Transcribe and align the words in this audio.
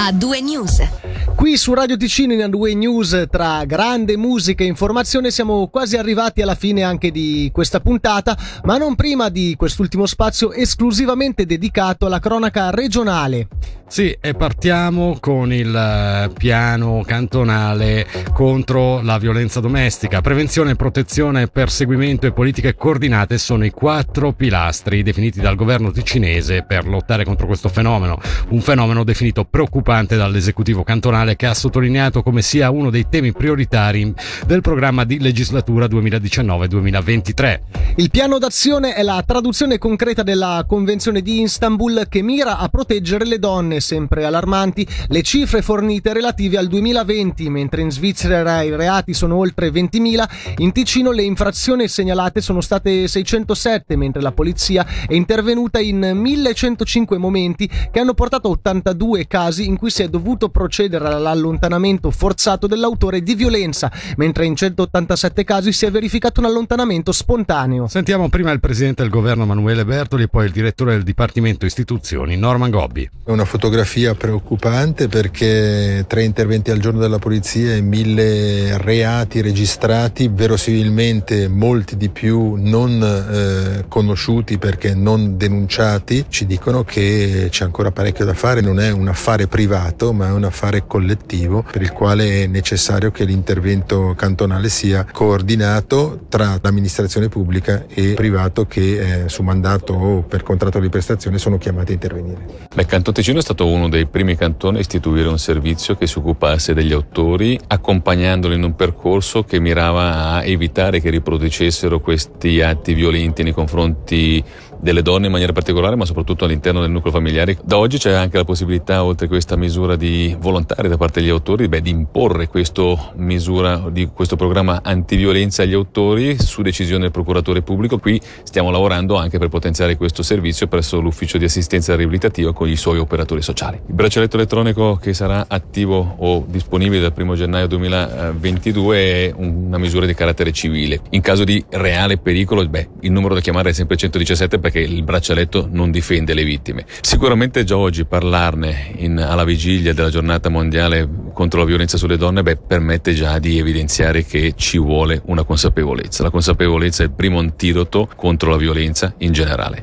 A2 0.00 0.40
News. 0.40 0.99
Qui 1.40 1.56
su 1.56 1.72
Radio 1.72 1.96
Ticino 1.96 2.34
in 2.34 2.40
A2 2.40 2.76
News, 2.76 3.24
tra 3.30 3.64
grande 3.64 4.18
musica 4.18 4.62
e 4.62 4.66
informazione, 4.66 5.30
siamo 5.30 5.68
quasi 5.68 5.96
arrivati 5.96 6.42
alla 6.42 6.54
fine 6.54 6.82
anche 6.82 7.10
di 7.10 7.48
questa 7.50 7.80
puntata, 7.80 8.36
ma 8.64 8.76
non 8.76 8.94
prima 8.94 9.30
di 9.30 9.54
quest'ultimo 9.56 10.04
spazio 10.04 10.52
esclusivamente 10.52 11.46
dedicato 11.46 12.04
alla 12.04 12.18
cronaca 12.18 12.68
regionale. 12.68 13.48
Sì, 13.90 14.16
e 14.20 14.34
partiamo 14.34 15.16
con 15.18 15.52
il 15.52 15.74
eh, 15.74 16.30
piano 16.38 17.02
cantonale 17.04 18.06
contro 18.32 19.02
la 19.02 19.18
violenza 19.18 19.58
domestica. 19.58 20.20
Prevenzione, 20.20 20.76
protezione, 20.76 21.48
perseguimento 21.48 22.24
e 22.24 22.32
politiche 22.32 22.76
coordinate 22.76 23.36
sono 23.36 23.64
i 23.64 23.70
quattro 23.70 24.32
pilastri 24.32 25.02
definiti 25.02 25.40
dal 25.40 25.56
governo 25.56 25.90
ticinese 25.90 26.62
per 26.62 26.86
lottare 26.86 27.24
contro 27.24 27.48
questo 27.48 27.68
fenomeno. 27.68 28.20
Un 28.50 28.60
fenomeno 28.60 29.02
definito 29.02 29.44
preoccupante 29.44 30.14
dall'esecutivo 30.14 30.84
cantonale 30.84 31.29
che 31.36 31.46
ha 31.46 31.54
sottolineato 31.54 32.22
come 32.22 32.42
sia 32.42 32.70
uno 32.70 32.90
dei 32.90 33.06
temi 33.08 33.32
prioritari 33.32 34.12
del 34.46 34.60
programma 34.60 35.04
di 35.04 35.18
legislatura 35.18 35.86
2019-2023. 35.86 37.60
Il 37.96 38.10
piano 38.10 38.38
d'azione 38.38 38.94
è 38.94 39.02
la 39.02 39.22
traduzione 39.26 39.78
concreta 39.78 40.22
della 40.22 40.64
Convenzione 40.66 41.22
di 41.22 41.42
Istanbul 41.42 42.06
che 42.08 42.22
mira 42.22 42.58
a 42.58 42.68
proteggere 42.68 43.26
le 43.26 43.38
donne 43.38 43.80
sempre 43.80 44.24
allarmanti 44.24 44.86
le 45.08 45.22
cifre 45.22 45.62
fornite 45.62 46.12
relative 46.12 46.56
al 46.56 46.68
2020, 46.68 47.50
mentre 47.50 47.82
in 47.82 47.90
Svizzera 47.90 48.62
i 48.62 48.74
reati 48.74 49.12
sono 49.12 49.36
oltre 49.36 49.70
20.000, 49.70 50.28
in 50.58 50.72
Ticino 50.72 51.10
le 51.10 51.22
infrazioni 51.22 51.88
segnalate 51.88 52.40
sono 52.40 52.60
state 52.60 53.08
607, 53.08 53.96
mentre 53.96 54.22
la 54.22 54.32
polizia 54.32 54.86
è 55.06 55.14
intervenuta 55.14 55.80
in 55.80 56.12
1105 56.14 57.18
momenti 57.18 57.68
che 57.90 57.98
hanno 57.98 58.14
portato 58.14 58.48
a 58.48 58.52
82 58.52 59.26
casi 59.26 59.66
in 59.66 59.76
cui 59.76 59.90
si 59.90 60.02
è 60.02 60.08
dovuto 60.08 60.48
procedere 60.48 61.08
all'allontanamento 61.20 62.10
forzato 62.10 62.66
dell'autore 62.66 63.22
di 63.22 63.34
violenza, 63.34 63.90
mentre 64.16 64.46
in 64.46 64.56
187 64.56 65.44
casi 65.44 65.72
si 65.72 65.86
è 65.86 65.90
verificato 65.90 66.40
un 66.40 66.46
allontanamento 66.46 67.12
spontaneo. 67.12 67.86
Sentiamo 67.86 68.28
prima 68.28 68.50
il 68.50 68.60
presidente 68.60 69.02
del 69.02 69.10
governo 69.10 69.42
Emanuele 69.44 69.84
Bertoli 69.84 70.24
e 70.24 70.28
poi 70.28 70.46
il 70.46 70.52
direttore 70.52 70.92
del 70.92 71.02
Dipartimento 71.02 71.66
Istituzioni 71.66 72.36
Norman 72.36 72.70
Gobbi. 72.70 73.08
È 73.24 73.30
una 73.30 73.44
fotografia 73.44 74.14
preoccupante 74.14 75.08
perché 75.08 76.04
tre 76.06 76.24
interventi 76.24 76.70
al 76.70 76.78
giorno 76.78 77.00
della 77.00 77.18
polizia 77.18 77.74
e 77.74 77.80
mille 77.80 78.78
reati 78.78 79.40
registrati, 79.40 80.28
verosimilmente 80.28 81.48
molti 81.48 81.96
di 81.96 82.08
più 82.08 82.54
non 82.56 83.02
eh, 83.02 83.84
conosciuti 83.88 84.58
perché 84.58 84.94
non 84.94 85.36
denunciati, 85.36 86.26
ci 86.28 86.46
dicono 86.46 86.84
che 86.84 87.48
c'è 87.50 87.64
ancora 87.64 87.90
parecchio 87.90 88.24
da 88.24 88.34
fare, 88.34 88.60
non 88.60 88.80
è 88.80 88.90
un 88.90 89.08
affare 89.08 89.46
privato 89.46 90.12
ma 90.12 90.28
è 90.28 90.30
un 90.30 90.44
affare 90.44 90.86
collettivo 90.86 90.99
per 91.70 91.82
il 91.82 91.92
quale 91.92 92.42
è 92.42 92.46
necessario 92.46 93.10
che 93.10 93.24
l'intervento 93.24 94.14
cantonale 94.16 94.68
sia 94.68 95.06
coordinato 95.10 96.20
tra 96.28 96.58
l'amministrazione 96.60 97.28
pubblica 97.28 97.84
e 97.88 98.14
privato 98.14 98.66
che 98.66 99.24
eh, 99.24 99.28
su 99.28 99.42
mandato 99.42 99.92
o 99.94 100.22
per 100.22 100.42
contratto 100.42 100.78
di 100.78 100.88
prestazione 100.88 101.38
sono 101.38 101.58
chiamati 101.58 101.92
a 101.92 101.94
intervenire. 101.94 102.46
Beh, 102.74 102.86
Canton 102.86 103.14
Ticino 103.14 103.38
è 103.38 103.42
stato 103.42 103.66
uno 103.66 103.88
dei 103.88 104.06
primi 104.06 104.36
cantoni 104.36 104.78
a 104.78 104.80
istituire 104.80 105.28
un 105.28 105.38
servizio 105.38 105.96
che 105.96 106.06
si 106.06 106.18
occupasse 106.18 106.74
degli 106.74 106.92
autori, 106.92 107.58
accompagnandoli 107.66 108.54
in 108.54 108.62
un 108.62 108.74
percorso 108.74 109.44
che 109.44 109.58
mirava 109.60 110.34
a 110.34 110.44
evitare 110.44 111.00
che 111.00 111.10
riproducessero 111.10 112.00
questi 112.00 112.60
atti 112.60 112.94
violenti 112.94 113.42
nei 113.42 113.52
confronti 113.52 114.42
delle 114.80 115.02
donne 115.02 115.26
in 115.26 115.32
maniera 115.32 115.52
particolare, 115.52 115.96
ma 115.96 116.04
soprattutto 116.04 116.44
all'interno 116.44 116.80
del 116.80 116.90
nucleo 116.90 117.12
familiare. 117.12 117.58
Da 117.62 117.78
oggi 117.78 117.98
c'è 117.98 118.12
anche 118.12 118.36
la 118.36 118.44
possibilità, 118.44 119.04
oltre 119.04 119.26
a 119.26 119.28
questa 119.28 119.56
misura 119.56 119.96
di 119.96 120.36
volontaria 120.38 120.88
da 120.88 120.96
parte 120.96 121.20
degli 121.20 121.30
autori, 121.30 121.68
beh, 121.68 121.80
di 121.80 121.90
imporre 121.90 122.48
questo 122.48 123.12
misura 123.16 123.88
di 123.90 124.08
questo 124.12 124.36
programma 124.36 124.80
antiviolenza 124.82 125.62
agli 125.62 125.74
autori 125.74 126.38
su 126.40 126.62
decisione 126.62 127.02
del 127.02 127.10
procuratore 127.10 127.62
pubblico. 127.62 127.98
Qui 127.98 128.20
stiamo 128.42 128.70
lavorando 128.70 129.16
anche 129.16 129.38
per 129.38 129.48
potenziare 129.48 129.96
questo 129.96 130.22
servizio 130.22 130.66
presso 130.66 131.00
l'ufficio 131.00 131.38
di 131.38 131.44
assistenza 131.44 131.94
riabilitativa 131.94 132.52
con 132.52 132.68
i 132.68 132.76
suoi 132.76 132.98
operatori 132.98 133.42
sociali. 133.42 133.80
Il 133.86 133.94
braccialetto 133.94 134.36
elettronico 134.36 134.96
che 134.96 135.12
sarà 135.12 135.46
attivo 135.48 136.16
o 136.18 136.44
disponibile 136.48 137.00
dal 137.00 137.12
1 137.16 137.34
gennaio 137.34 137.66
2022 137.66 138.98
è 138.98 139.32
una 139.36 139.78
misura 139.78 140.06
di 140.06 140.14
carattere 140.14 140.52
civile. 140.52 141.00
In 141.10 141.20
caso 141.20 141.44
di 141.44 141.62
reale 141.70 142.18
pericolo, 142.18 142.66
beh, 142.66 142.88
il 143.00 143.12
numero 143.12 143.34
da 143.34 143.40
chiamare 143.40 143.70
è 143.70 143.72
sempre 143.72 143.96
117 143.96 144.58
perché 144.58 144.69
il 144.78 145.02
braccialetto 145.02 145.68
non 145.68 145.90
difende 145.90 146.32
le 146.34 146.44
vittime. 146.44 146.86
Sicuramente 147.00 147.64
già 147.64 147.76
oggi 147.76 148.04
parlarne 148.04 148.92
in, 148.98 149.18
alla 149.18 149.44
vigilia 149.44 149.92
della 149.92 150.10
giornata 150.10 150.48
mondiale 150.48 151.08
contro 151.32 151.58
la 151.58 151.66
violenza 151.66 151.96
sulle 151.96 152.16
donne 152.16 152.42
beh, 152.42 152.56
permette 152.56 153.12
già 153.12 153.38
di 153.38 153.58
evidenziare 153.58 154.24
che 154.24 154.54
ci 154.56 154.78
vuole 154.78 155.20
una 155.26 155.42
consapevolezza. 155.42 156.22
La 156.22 156.30
consapevolezza 156.30 157.02
è 157.02 157.06
il 157.06 157.12
primo 157.12 157.38
antidoto 157.38 158.08
contro 158.14 158.50
la 158.50 158.56
violenza 158.56 159.14
in 159.18 159.32
generale. 159.32 159.82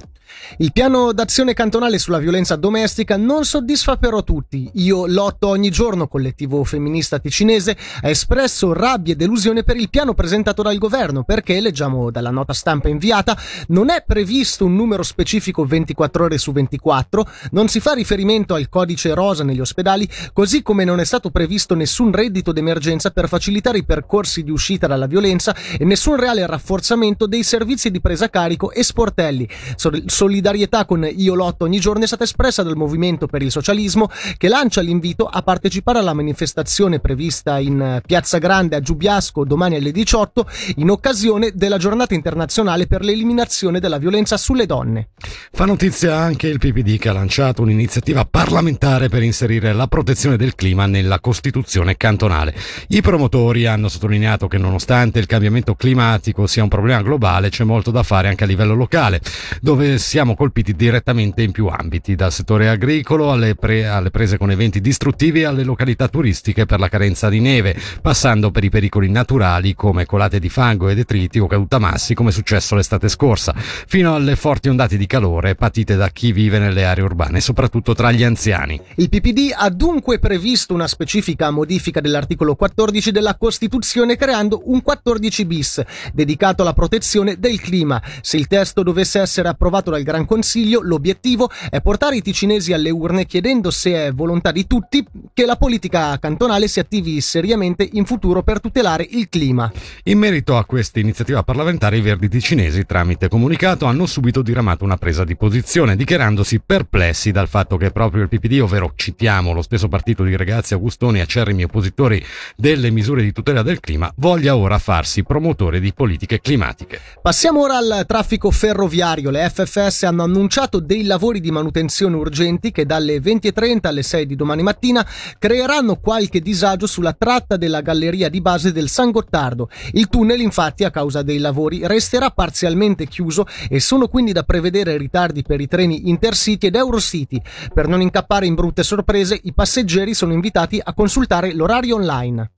Il 0.58 0.72
piano 0.72 1.12
d'azione 1.12 1.53
cantonale 1.53 2.00
sulla 2.00 2.18
violenza 2.19 2.56
domestica 2.56 3.18
non 3.18 3.44
soddisfa 3.44 3.97
però 3.97 4.24
tutti. 4.24 4.69
Io 4.75 5.06
lotto 5.06 5.47
ogni 5.47 5.69
giorno, 5.69 6.08
collettivo 6.08 6.63
femminista 6.63 7.19
ticinese, 7.19 7.78
ha 8.02 8.09
espresso 8.09 8.74
rabbia 8.74 9.13
e 9.13 9.16
delusione 9.16 9.63
per 9.63 9.75
il 9.75 9.90
piano 9.90 10.13
presentato 10.13 10.62
dal 10.62 10.78
governo 10.78 11.24
perché, 11.24 11.59
leggiamo 11.59 12.09
dalla 12.12 12.31
nota 12.31 12.53
stampa 12.53 12.88
inviata, 12.90 13.38
non 13.68 13.90
è 13.90 14.03
previsto 14.06 14.66
un 14.66 14.75
numero 14.75 15.03
specifico 15.03 15.66
24 15.66 16.24
ore 16.24 16.38
su 16.38 16.52
24, 16.52 17.30
non 17.52 17.68
si 17.68 17.80
fa 17.80 17.94
riferimento 17.94 18.53
al 18.53 18.69
codice 18.69 19.13
rosa 19.13 19.44
negli 19.44 19.59
ospedali, 19.59 20.07
così 20.34 20.62
come 20.62 20.84
non 20.84 21.00
è 21.00 21.06
stato 21.06 21.30
previsto 21.30 21.75
nessun 21.75 22.12
reddito 22.12 22.52
d'emergenza 22.52 23.12
per 23.12 23.28
facilitare 23.28 23.80
i 23.80 23.86
percorsi 23.86 24.44
di 24.44 24.52
uscita 24.52 24.88
dalla 24.88 25.07
violenza 25.07 25.56
e 25.78 25.84
nessun 25.84 26.16
reale 26.16 26.46
rafforzamento 26.46 27.28
dei 27.28 27.44
servizi 27.44 27.91
di 27.91 28.02
presa 28.02 28.30
carico 28.30 28.72
e 28.72 28.84
sportelli. 28.84 29.47
Sol- 29.75 30.03
solidarietà 30.38 30.86
con 30.86 31.08
Io 31.16 31.34
Lotto 31.34 31.66
ogni 31.66 31.80
giorno 31.80 32.03
è 32.03 32.08
stata 32.08 32.24
espressa 32.24 32.62
dal 32.62 32.75
Movimento 32.75 33.25
per 33.25 33.42
il 33.42 33.50
Socialismo 33.50 34.09
che 34.38 34.48
lancia 34.48 34.81
l'invito 34.81 35.25
a 35.25 35.42
partecipare 35.42 35.98
alla 35.98 36.14
manifestazione 36.14 37.00
prevista 37.00 37.58
in 37.58 38.02
Piazza 38.06 38.38
Grande 38.38 38.75
a 38.75 38.80
Giubiasco 38.80 39.44
domani 39.44 39.78
alle 39.78 39.92
18 39.92 40.48
in 40.75 40.92
occasione 40.92 41.52
della 41.56 41.78
giornata 41.78 42.14
internazionale 42.14 42.86
per 42.86 43.03
l'eliminazione 43.03 43.80
della 43.80 43.98
violenza 43.98 44.38
sulle 44.38 44.68
donne. 44.68 45.09
Fa 45.52 45.66
notizia 45.66 46.18
anche 46.18 46.48
il 46.48 46.59
PPD 46.59 47.00
che 47.00 47.09
ha 47.09 47.14
lanciato 47.14 47.64
un'iniziativa 47.64 48.25
parlamentare 48.25 49.09
per 49.09 49.24
inserire 49.24 49.74
la 49.74 49.88
protezione 49.88 50.38
del 50.38 50.54
clima 50.54 50.86
nella 50.86 51.19
Costituzione 51.19 51.98
cantonale. 51.98 52.54
I 52.90 53.02
promotori 53.02 53.66
hanno 53.66 53.88
sottolineato 53.88 54.48
che 54.48 54.59
nonostante 54.59 55.18
il 55.18 55.25
cambiamento 55.25 55.74
climatico 55.74 56.46
sia 56.46 56.62
un 56.62 56.69
problema 56.69 57.02
globale, 57.02 57.50
c'è 57.50 57.64
molto 57.64 57.90
da 57.90 58.04
fare 58.04 58.28
anche 58.28 58.44
a 58.44 58.48
livello 58.48 58.75
locale, 58.75 59.19
dove 59.62 59.98
siamo 59.98 60.27
siamo 60.28 60.36
colpiti 60.36 60.76
direttamente 60.76 61.42
in 61.42 61.52
più 61.54 61.68
ambiti, 61.68 62.16
dal 62.16 62.34
settore 62.34 62.68
agricolo 62.68 63.32
alle, 63.32 63.56
pre- 63.56 63.88
alle 63.88 64.10
prese 64.10 64.38
con 64.38 64.52
eventi 64.52 64.82
distruttivi 64.82 65.46
alle 65.46 65.64
località 65.64 66.10
turistiche 66.10 66.66
per 66.66 66.80
la 66.80 66.90
carenza 66.90 67.30
di 67.30 67.40
neve, 67.40 67.80
passando 68.02 68.52
per 68.52 68.66
i 68.66 68.70
pericoli 68.70 69.10
naturali 69.10 69.74
come 69.74 70.06
colate 70.06 70.40
di 70.40 70.50
fango 70.50 70.90
e 70.90 70.96
detriti 70.96 71.40
o 71.40 71.48
cadutamassi 71.48 72.14
come 72.14 72.32
è 72.32 72.34
successo 72.34 72.76
l'estate 72.76 73.08
scorsa, 73.08 73.54
fino 73.56 74.16
alle 74.16 74.36
forti 74.36 74.68
ondate 74.68 74.98
di 74.98 75.08
calore 75.08 75.56
patite 75.56 75.96
da 75.96 76.10
chi 76.10 76.34
vive 76.34 76.60
nelle 76.60 76.84
aree 76.84 77.06
urbane, 77.06 77.40
soprattutto 77.40 77.94
tra 77.94 78.12
gli 78.12 78.24
anziani. 78.24 78.82
Il 78.96 79.08
PPD 79.08 79.54
ha 79.56 79.70
dunque 79.70 80.20
previsto 80.20 80.74
una 80.74 80.88
specifica 80.88 81.52
modifica 81.52 82.02
dell'articolo 82.02 82.56
14 82.56 83.12
della 83.12 83.38
Costituzione 83.38 84.18
creando 84.18 84.64
un 84.66 84.82
14 84.82 85.46
bis 85.46 85.82
dedicato 86.12 86.64
alla 86.64 86.74
protezione 86.74 87.40
del 87.40 87.62
clima. 87.62 88.02
Se 88.20 88.36
il 88.36 88.48
testo 88.48 88.84
dovesse 88.84 89.22
essere 89.22 89.48
approvato 89.48 89.90
dal 89.90 90.04
Gran 90.04 90.16
Gran 90.18 90.26
Consiglio, 90.26 90.82
l'obiettivo 90.82 91.48
è 91.70 91.80
portare 91.80 92.16
i 92.16 92.22
ticinesi 92.24 92.74
alle 92.74 92.90
urne 92.90 93.28
chiedendo 93.28 93.69
se 93.69 94.08
è 94.08 94.12
volontà 94.12 94.52
di 94.52 94.66
tutti 94.66 95.06
che 95.31 95.46
la 95.46 95.58
politica 95.58 96.18
cantonale 96.18 96.68
si 96.68 96.80
attivi 96.80 97.22
seriamente 97.22 97.88
in 97.92 98.04
futuro 98.06 98.42
per 98.42 98.60
tutelare 98.60 99.06
il 99.08 99.30
clima. 99.30 99.72
In 100.06 100.18
merito 100.18 100.58
a 100.58 100.66
questa 100.66 101.00
iniziativa 101.00 101.44
parlamentare, 101.44 101.98
i 101.98 102.02
Verdi 102.02 102.30
ticinesi, 102.30 102.84
tramite 102.88 103.28
comunicato, 103.28 103.86
hanno 103.86 104.08
subito 104.08 104.42
diramato 104.42 104.84
una 104.84 104.98
presa 104.98 105.24
di 105.24 105.36
posizione, 105.36 105.96
dichiarandosi 105.96 106.62
perplessi 106.66 107.30
dal 107.30 107.48
fatto 107.48 107.78
che 107.78 107.92
proprio 107.92 108.24
il 108.24 108.30
PPD, 108.30 108.60
ovvero 108.62 108.94
citiamo 108.96 109.54
lo 109.54 109.62
stesso 109.62 109.88
partito 109.88 110.24
di 110.24 110.36
ragazzi 110.36 110.74
augustoni 110.74 111.20
acerrimi 111.20 111.63
oppositori 111.63 112.24
delle 112.56 112.90
misure 112.90 113.22
di 113.22 113.31
tutela 113.31 113.62
del 113.62 113.80
clima, 113.80 114.12
voglia 114.16 114.56
ora 114.56 114.80
farsi 114.80 115.22
promotore 115.22 115.80
di 115.80 115.94
politiche 115.94 116.42
climatiche. 116.42 117.00
Passiamo 117.22 117.62
ora 117.62 117.78
al 117.78 118.06
traffico 118.08 118.50
ferroviario. 118.50 119.30
Le 119.30 119.48
FFS 119.48 120.06
hanno 120.07 120.24
annunciato 120.24 120.80
dei 120.80 121.04
lavori 121.04 121.39
di 121.39 121.51
manutenzione 121.51 122.15
urgenti 122.15 122.71
che 122.71 122.86
dalle 122.86 123.19
20.30 123.19 123.88
alle 123.88 124.01
6 124.01 124.25
di 124.25 124.36
domani 124.36 124.63
mattina 124.63 125.06
creeranno 125.38 125.98
qualche 125.98 126.39
disagio 126.39 126.88
sulla 126.88 127.13
tratta 127.13 127.57
della 127.57 127.81
galleria 127.81 128.30
di 128.30 128.42
base 128.42 128.71
del 128.71 128.89
San 128.89 129.12
Gottardo. 129.12 129.69
Il 129.92 130.07
tunnel 130.07 130.42
infatti 130.42 130.83
a 130.83 130.92
causa 130.92 131.21
dei 131.21 131.38
lavori 131.38 131.86
resterà 131.86 132.31
parzialmente 132.31 133.06
chiuso 133.06 133.45
e 133.69 133.80
sono 133.80 134.07
quindi 134.07 134.31
da 134.31 134.44
prevedere 134.44 134.98
ritardi 134.98 135.44
per 135.44 135.62
i 135.62 135.68
treni 135.68 136.10
Intercity 136.10 136.68
ed 136.68 136.75
Eurocity. 136.75 137.42
Per 137.74 137.88
non 137.88 138.01
incappare 138.01 138.45
in 138.45 138.56
brutte 138.56 138.83
sorprese 138.83 139.39
i 139.44 139.53
passeggeri 139.53 140.13
sono 140.13 140.33
invitati 140.33 140.81
a 140.83 140.94
consultare 140.94 141.53
l'orario 141.53 141.95
online. 141.95 142.51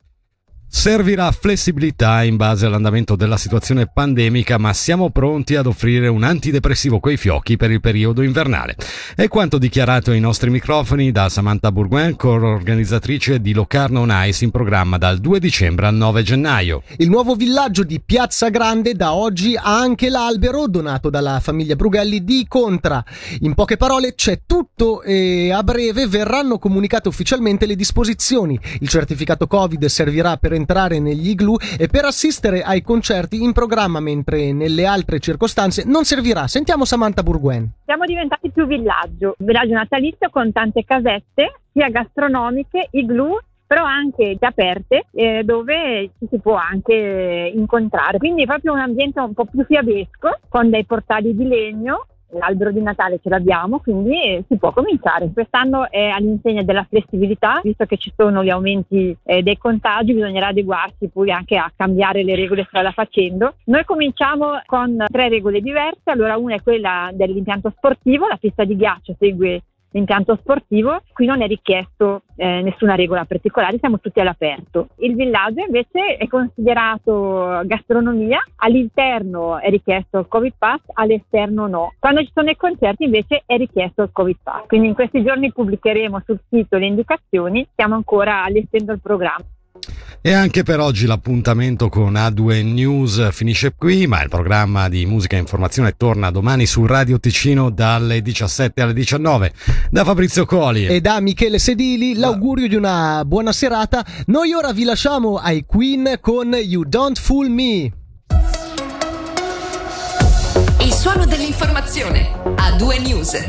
Servirà 0.71 1.31
flessibilità 1.31 2.21
in 2.21 2.35
base 2.35 2.67
all'andamento 2.67 3.15
della 3.15 3.37
situazione 3.37 3.89
pandemica, 3.91 4.59
ma 4.59 4.71
siamo 4.71 5.09
pronti 5.09 5.55
ad 5.55 5.65
offrire 5.65 6.07
un 6.07 6.21
antidepressivo 6.21 6.99
coi 6.99 7.17
fiocchi 7.17 7.57
per 7.57 7.71
il 7.71 7.81
periodo 7.81 8.21
invernale. 8.21 8.75
È 9.15 9.27
quanto 9.27 9.57
dichiarato 9.57 10.11
ai 10.11 10.19
nostri 10.19 10.51
microfoni 10.51 11.11
da 11.11 11.27
Samantha 11.27 11.71
Bourgoin, 11.71 12.15
co-organizzatrice 12.15 13.41
di 13.41 13.53
Locarno 13.53 14.01
on 14.01 14.11
Ice 14.27 14.45
in 14.45 14.51
programma 14.51 14.99
dal 14.99 15.17
2 15.17 15.39
dicembre 15.39 15.87
al 15.87 15.95
9 15.95 16.21
gennaio. 16.21 16.83
Il 16.97 17.09
nuovo 17.09 17.33
villaggio 17.33 17.83
di 17.83 17.99
Piazza 17.99 18.49
Grande 18.49 18.93
da 18.93 19.15
oggi 19.15 19.55
ha 19.55 19.75
anche 19.75 20.07
l'albero 20.09 20.67
donato 20.67 21.09
dalla 21.09 21.39
famiglia 21.41 21.75
Brughelli 21.75 22.23
di 22.23 22.45
Contra. 22.47 23.03
In 23.39 23.55
poche 23.55 23.75
parole 23.75 24.13
c'è 24.13 24.41
tutto 24.45 25.01
e 25.01 25.51
a 25.51 25.63
breve 25.63 26.07
verranno 26.07 26.59
comunicate 26.59 27.07
ufficialmente 27.07 27.65
le 27.65 27.75
disposizioni. 27.75 28.57
Il 28.81 28.87
certificato 28.87 29.47
Covid 29.47 29.83
servirà 29.85 30.37
per 30.37 30.57
entrare 30.59 30.99
negli 30.99 31.29
igloo 31.29 31.57
e 31.77 31.87
per 31.87 32.05
assistere 32.05 32.61
ai 32.61 32.81
concerti 32.81 33.41
in 33.41 33.53
programma, 33.53 33.99
mentre 33.99 34.53
nelle 34.53 34.85
altre 34.85 35.19
circostanze 35.19 35.83
non 35.85 36.03
servirà. 36.03 36.47
Sentiamo 36.47 36.85
Samantha 36.85 37.23
Burguen. 37.23 37.71
Siamo 37.85 38.05
diventati 38.05 38.51
più 38.51 38.67
villaggio, 38.67 39.35
villaggio 39.39 39.73
natalizio 39.73 40.29
con 40.29 40.51
tante 40.51 40.83
casette, 40.83 41.61
sia 41.71 41.89
gastronomiche, 41.89 42.87
igloo 42.91 43.39
però 43.69 43.83
anche 43.83 44.35
aperte 44.39 45.05
eh, 45.11 45.43
dove 45.43 46.09
ci 46.17 46.27
si 46.27 46.39
può 46.39 46.55
anche 46.55 47.51
incontrare. 47.53 48.17
Quindi 48.17 48.41
è 48.41 48.45
proprio 48.47 48.73
un 48.73 48.79
ambiente 48.79 49.19
un 49.19 49.35
po' 49.35 49.45
più 49.45 49.63
fiabesco 49.63 50.39
con 50.49 50.71
dei 50.71 50.85
portali 50.85 51.35
di 51.35 51.47
legno 51.47 52.07
l'albero 52.31 52.71
di 52.71 52.81
Natale 52.81 53.19
ce 53.21 53.29
l'abbiamo, 53.29 53.79
quindi 53.79 54.43
si 54.47 54.57
può 54.57 54.71
cominciare. 54.71 55.31
Quest'anno 55.33 55.89
è 55.89 56.07
all'insegna 56.07 56.63
della 56.63 56.85
flessibilità, 56.87 57.59
visto 57.63 57.85
che 57.85 57.97
ci 57.97 58.11
sono 58.15 58.43
gli 58.43 58.49
aumenti 58.49 59.15
eh, 59.23 59.41
dei 59.41 59.57
contagi, 59.57 60.13
bisognerà 60.13 60.47
adeguarsi 60.47 61.09
poi 61.09 61.31
anche 61.31 61.57
a 61.57 61.71
cambiare 61.75 62.23
le 62.23 62.35
regole 62.35 62.65
strada 62.67 62.91
facendo. 62.91 63.55
Noi 63.65 63.83
cominciamo 63.85 64.61
con 64.65 65.05
tre 65.09 65.29
regole 65.29 65.61
diverse, 65.61 66.11
allora 66.11 66.37
una 66.37 66.55
è 66.55 66.61
quella 66.61 67.09
dell'impianto 67.13 67.71
sportivo, 67.75 68.27
la 68.27 68.37
pista 68.37 68.63
di 68.63 68.75
ghiaccio 68.75 69.15
segue 69.17 69.61
l'impianto 69.91 70.35
sportivo, 70.35 71.01
qui 71.13 71.25
non 71.25 71.41
è 71.41 71.47
richiesto 71.47 72.23
eh, 72.35 72.61
nessuna 72.61 72.95
regola 72.95 73.25
particolare, 73.25 73.77
siamo 73.79 73.99
tutti 73.99 74.19
all'aperto. 74.19 74.89
Il 74.97 75.15
villaggio 75.15 75.63
invece 75.65 76.17
è 76.17 76.27
considerato 76.27 77.61
gastronomia, 77.65 78.39
all'interno 78.57 79.57
è 79.59 79.69
richiesto 79.69 80.19
il 80.19 80.27
Covid 80.27 80.53
Pass, 80.57 80.81
all'esterno 80.93 81.67
no. 81.67 81.93
Quando 81.99 82.21
ci 82.21 82.31
sono 82.33 82.49
i 82.49 82.55
concerti 82.55 83.05
invece 83.05 83.43
è 83.45 83.57
richiesto 83.57 84.03
il 84.03 84.09
Covid 84.11 84.37
Pass. 84.41 84.67
Quindi 84.67 84.87
in 84.87 84.93
questi 84.93 85.23
giorni 85.23 85.51
pubblicheremo 85.51 86.21
sul 86.25 86.39
sito 86.49 86.77
le 86.77 86.85
indicazioni, 86.85 87.67
stiamo 87.71 87.95
ancora 87.95 88.43
allestendo 88.43 88.93
il 88.93 88.99
programma. 89.01 89.45
E 90.21 90.33
anche 90.33 90.63
per 90.63 90.81
oggi 90.81 91.05
l'appuntamento 91.05 91.87
con 91.87 92.15
A2 92.15 92.61
News 92.73 93.29
finisce 93.31 93.73
qui, 93.77 94.05
ma 94.05 94.21
il 94.21 94.27
programma 94.27 94.89
di 94.89 95.05
musica 95.05 95.37
e 95.37 95.39
informazione 95.39 95.95
torna 95.95 96.29
domani 96.29 96.65
su 96.65 96.85
Radio 96.85 97.21
Ticino 97.21 97.69
dalle 97.69 98.21
17 98.21 98.81
alle 98.81 98.91
19. 98.91 99.53
Da 99.89 100.03
Fabrizio 100.03 100.45
Coli 100.45 100.87
e 100.87 100.99
da 100.99 101.21
Michele 101.21 101.57
Sedili, 101.57 102.15
l'augurio 102.15 102.67
di 102.67 102.75
una 102.75 103.23
buona 103.25 103.53
serata. 103.53 104.05
Noi 104.25 104.51
ora 104.51 104.73
vi 104.73 104.83
lasciamo 104.83 105.37
ai 105.37 105.63
Queen 105.65 106.17
con 106.19 106.53
You 106.53 106.83
Don't 106.83 107.17
Fool 107.17 107.49
Me. 107.49 107.91
Il 110.81 110.93
suono 110.93 111.25
dell'informazione. 111.25 112.29
A2 112.57 113.01
News. 113.01 113.47